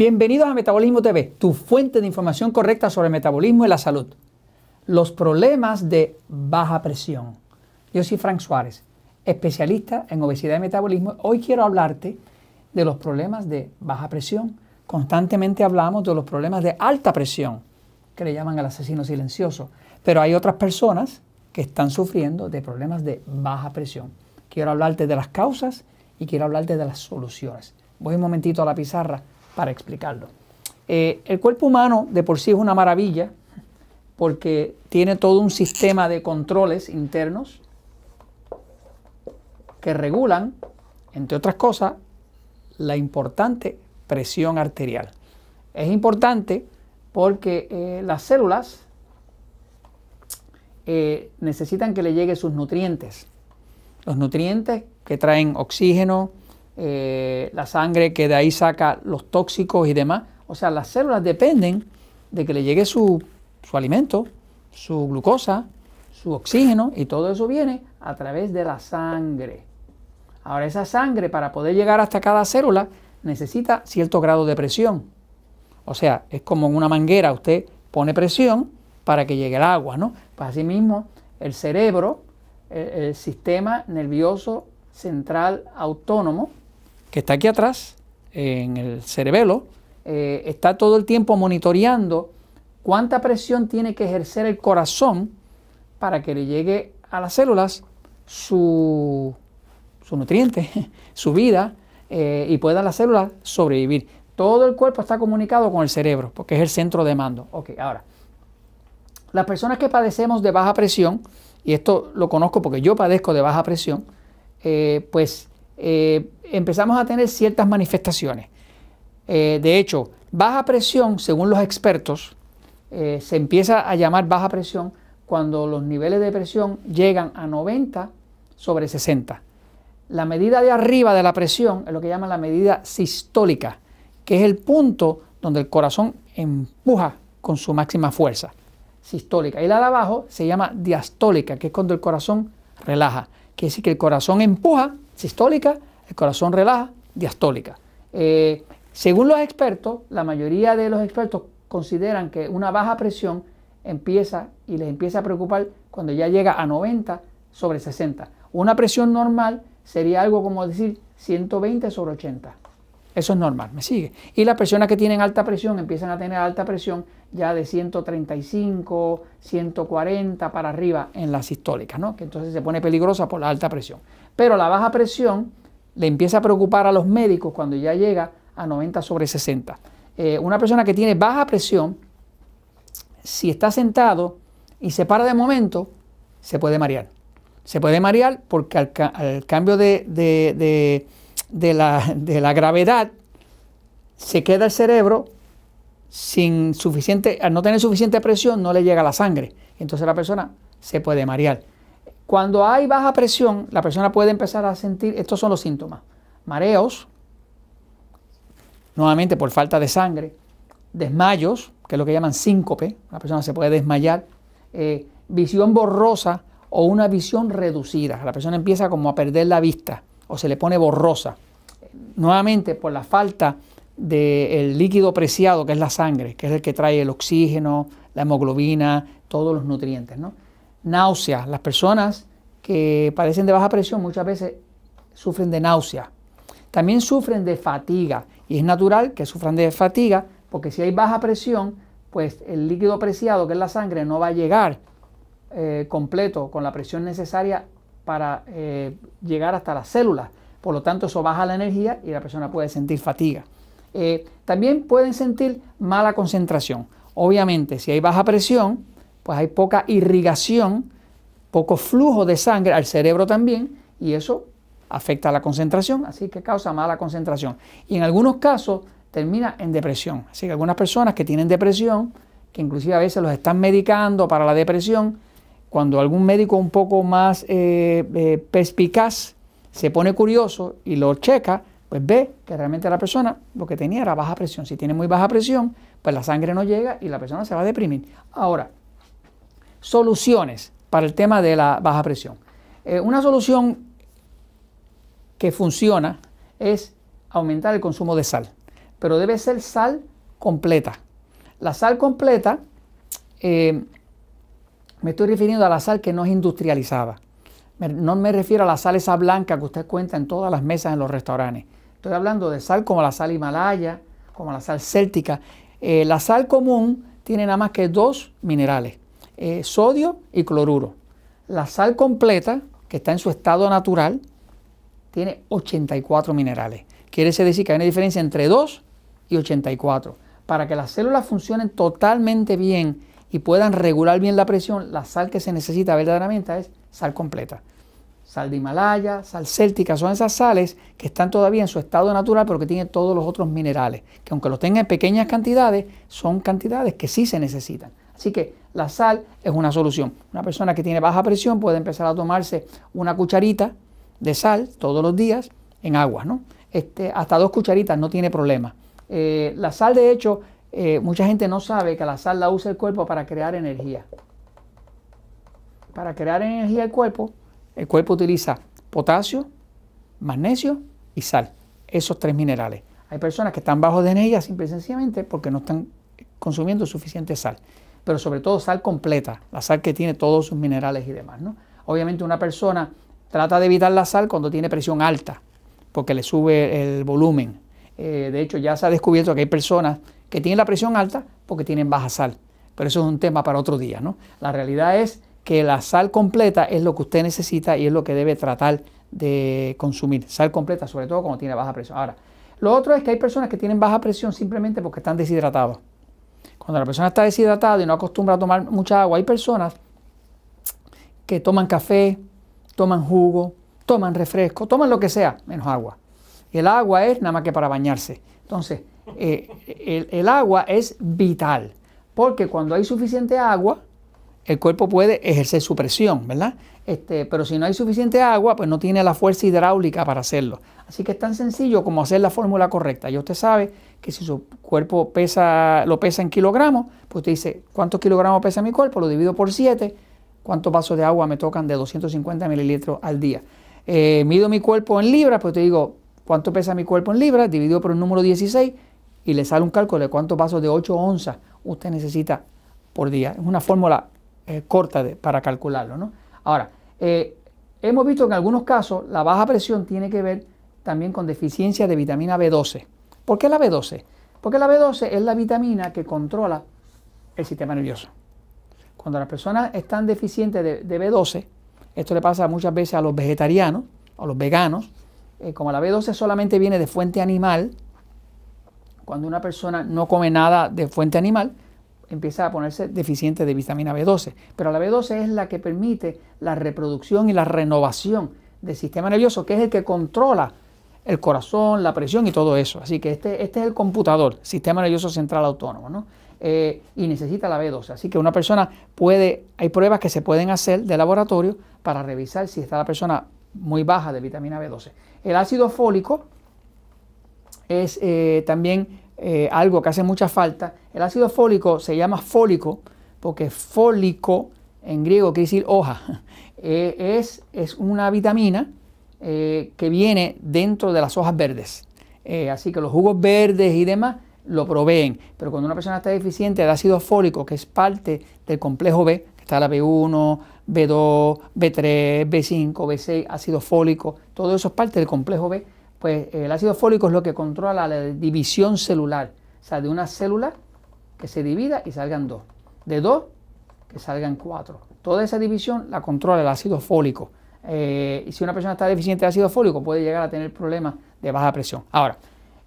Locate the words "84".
325.48-326.34, 329.38-330.16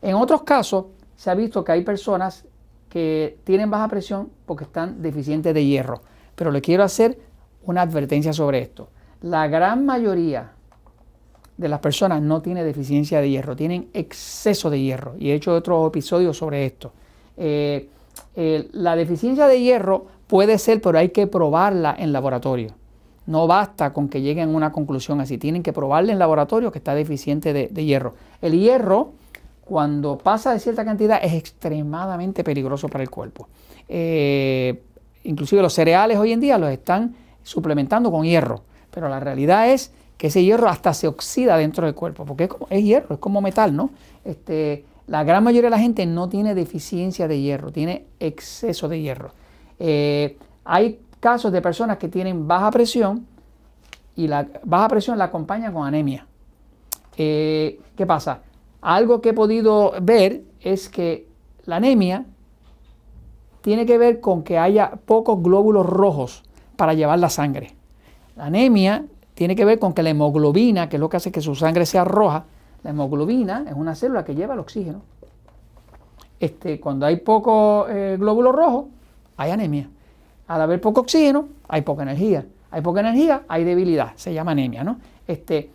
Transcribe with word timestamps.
en 0.02 0.16
otros 0.16 0.44
casos, 0.44 0.86
se 1.18 1.30
ha 1.30 1.36
visto 1.36 1.62
que 1.62 1.74
hay 1.74 1.84
personas 1.84 2.46
que 2.88 3.38
tienen 3.44 3.70
baja 3.70 3.90
presión 3.90 4.30
porque 4.46 4.64
están 4.64 5.02
deficientes 5.02 5.54
de 5.54 5.66
hierro. 5.66 6.02
Pero 6.36 6.52
le 6.52 6.62
quiero 6.62 6.84
hacer 6.84 7.20
una 7.64 7.82
advertencia 7.82 8.32
sobre 8.32 8.60
esto. 8.60 8.88
La 9.22 9.48
gran 9.48 9.86
mayoría 9.86 10.52
de 11.58 11.68
las 11.68 11.80
personas 11.82 12.22
no 12.22 12.42
tiene 12.42 12.64
deficiencia 12.64 13.20
de 13.20 13.30
hierro, 13.30 13.58
tienen 13.58 13.90
exceso 13.94 14.70
de 14.70 14.80
hierro. 14.80 15.16
Y 15.20 15.32
he 15.32 15.34
hecho 15.34 15.54
otros 15.54 15.86
episodios 15.86 16.38
sobre 16.38 16.66
esto. 16.66 16.94
Eh, 17.36 17.90
eh, 18.38 18.70
la 18.72 18.96
deficiencia 18.96 19.48
de 19.48 19.60
hierro 19.60 20.06
puede 20.28 20.58
ser, 20.58 20.80
pero 20.80 20.98
hay 20.98 21.10
que 21.10 21.28
probarla 21.28 21.94
en 22.00 22.14
laboratorio. 22.14 22.74
No 23.26 23.48
basta 23.48 23.94
con 23.94 24.10
que 24.10 24.22
lleguen 24.22 24.50
a 24.50 24.52
una 24.52 24.72
conclusión 24.72 25.22
así, 25.22 25.38
tienen 25.38 25.64
que 25.64 25.74
probarla 25.74 26.12
en 26.12 26.20
laboratorio 26.20 26.72
que 26.72 26.80
está 26.80 26.94
deficiente 26.94 27.54
de, 27.54 27.86
hierro. 27.86 28.16
El 28.42 28.60
hierro, 28.60 29.14
cuando 29.64 30.18
pasa 30.18 30.54
de 30.54 30.60
cierta 30.60 30.84
cantidad, 30.84 31.20
es 31.24 31.34
extremadamente 31.34 32.44
peligroso 32.44 32.90
para 32.90 33.04
el 33.04 33.10
cuerpo. 33.10 33.48
Eh, 33.88 34.82
inclusive 35.24 35.62
los 35.62 35.74
cereales 35.74 36.18
hoy 36.18 36.34
en 36.34 36.42
día 36.42 36.58
los 36.58 36.70
están 36.70 37.16
suplementando 37.44 38.12
con 38.12 38.24
hierro, 38.24 38.64
pero 38.92 39.08
la 39.08 39.20
realidad 39.20 39.70
es 39.70 39.92
que 40.18 40.28
ese 40.28 40.44
hierro 40.44 40.70
hasta 40.70 40.94
se 40.94 41.08
oxida 41.08 41.58
dentro 41.58 41.86
del 41.86 41.96
cuerpo, 41.96 42.26
porque 42.26 42.46
es, 42.46 42.50
como, 42.50 42.68
es 42.70 42.84
hierro, 42.84 43.16
es 43.16 43.20
como 43.20 43.42
metal, 43.42 43.76
¿no? 43.76 43.90
Este, 44.24 44.86
La 45.08 45.24
gran 45.24 45.44
mayoría 45.44 45.68
de 45.68 45.76
la 45.76 45.80
gente 45.80 46.06
no 46.06 46.30
tiene 46.30 46.56
deficiencia 46.56 47.28
de 47.28 47.42
hierro, 47.42 47.72
tiene 47.72 48.06
exceso 48.20 48.88
de 48.88 49.02
hierro. 49.02 49.32
Eh, 49.80 50.38
hay 50.64 51.00
casos 51.24 51.54
de 51.54 51.62
personas 51.62 51.98
que 52.00 52.10
tienen 52.10 52.50
baja 52.50 52.70
presión 52.70 53.26
y 54.14 54.28
la 54.28 54.46
baja 54.66 54.90
presión 54.90 55.18
la 55.18 55.24
acompaña 55.24 55.72
con 55.72 55.88
anemia. 55.88 56.28
Eh, 57.16 57.80
¿Qué 57.96 58.06
pasa? 58.06 58.42
Algo 58.82 59.22
que 59.22 59.30
he 59.30 59.34
podido 59.34 59.94
ver 60.02 60.42
es 60.60 60.90
que 60.90 61.26
la 61.64 61.78
anemia 61.78 62.26
tiene 63.62 63.86
que 63.86 63.98
ver 63.98 64.20
con 64.20 64.44
que 64.44 64.60
haya 64.60 64.92
pocos 65.06 65.42
glóbulos 65.42 65.86
rojos 65.86 66.44
para 66.76 66.94
llevar 66.94 67.20
la 67.20 67.30
sangre. 67.30 67.74
La 68.36 68.48
anemia 68.48 69.06
tiene 69.34 69.56
que 69.56 69.64
ver 69.64 69.80
con 69.80 69.94
que 69.94 70.04
la 70.04 70.10
hemoglobina, 70.10 70.90
que 70.90 70.98
es 70.98 71.00
lo 71.00 71.08
que 71.08 71.16
hace 71.16 71.32
que 71.32 71.40
su 71.40 71.56
sangre 71.56 71.86
sea 71.86 72.04
roja, 72.04 72.44
la 72.84 72.90
hemoglobina 72.90 73.64
es 73.66 73.76
una 73.76 73.96
célula 73.96 74.26
que 74.26 74.36
lleva 74.36 74.56
el 74.56 74.60
oxígeno. 74.60 75.02
Este, 76.38 76.82
cuando 76.82 77.06
hay 77.06 77.16
poco 77.16 77.88
eh, 77.88 78.18
glóbulos 78.20 78.54
rojos, 78.54 78.86
hay 79.38 79.52
anemia. 79.52 79.88
Al 80.48 80.62
haber 80.62 80.82
poco 80.82 81.02
oxígeno, 81.02 81.48
hay 81.68 81.82
poca 81.82 82.04
energía. 82.04 82.46
Hay 82.72 82.82
poca 82.82 83.00
energía, 83.02 83.44
hay 83.48 83.64
debilidad. 83.64 84.14
Se 84.16 84.34
llama 84.34 84.52
anemia, 84.52 84.84
¿no? 84.84 84.98
Este, 85.28 85.70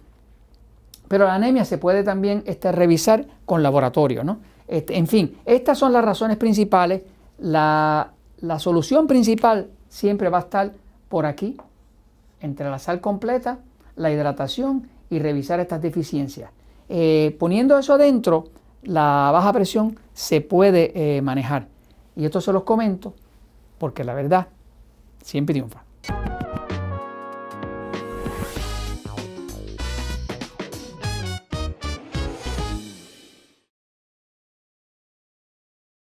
pero 1.08 1.24
la 1.26 1.34
anemia 1.34 1.64
se 1.64 1.78
puede 1.78 2.04
también 2.04 2.42
este, 2.46 2.70
revisar 2.70 3.26
con 3.46 3.62
laboratorio, 3.62 4.24
¿no? 4.24 4.38
Este, 4.66 4.96
en 4.96 5.06
fin, 5.06 5.38
estas 5.46 5.78
son 5.78 5.92
las 5.92 6.04
razones 6.04 6.36
principales. 6.36 7.02
La, 7.38 8.12
solución 8.58 9.06
principal 9.06 9.68
siempre 9.88 10.28
va 10.28 10.38
a 10.38 10.42
estar 10.42 10.72
por 11.08 11.24
aquí, 11.24 11.56
entre 12.40 12.68
la 12.68 12.78
sal 12.78 13.00
completa, 13.00 13.58
la 13.96 14.10
hidratación 14.10 14.88
y 15.08 15.18
revisar 15.18 15.60
estas 15.60 15.80
deficiencias. 15.80 16.50
Eh, 16.90 17.36
poniendo 17.38 17.78
eso 17.78 17.94
adentro, 17.94 18.44
la 18.82 19.30
baja 19.32 19.52
presión 19.52 19.98
se 20.12 20.40
puede 20.40 20.92
eh, 20.94 21.22
manejar. 21.22 21.68
Y 22.14 22.24
esto 22.26 22.40
se 22.40 22.52
los 22.52 22.64
comento 22.64 23.14
porque 23.78 24.04
la 24.04 24.14
verdad 24.14 24.48
siempre 25.28 25.52
triunfa. 25.54 25.84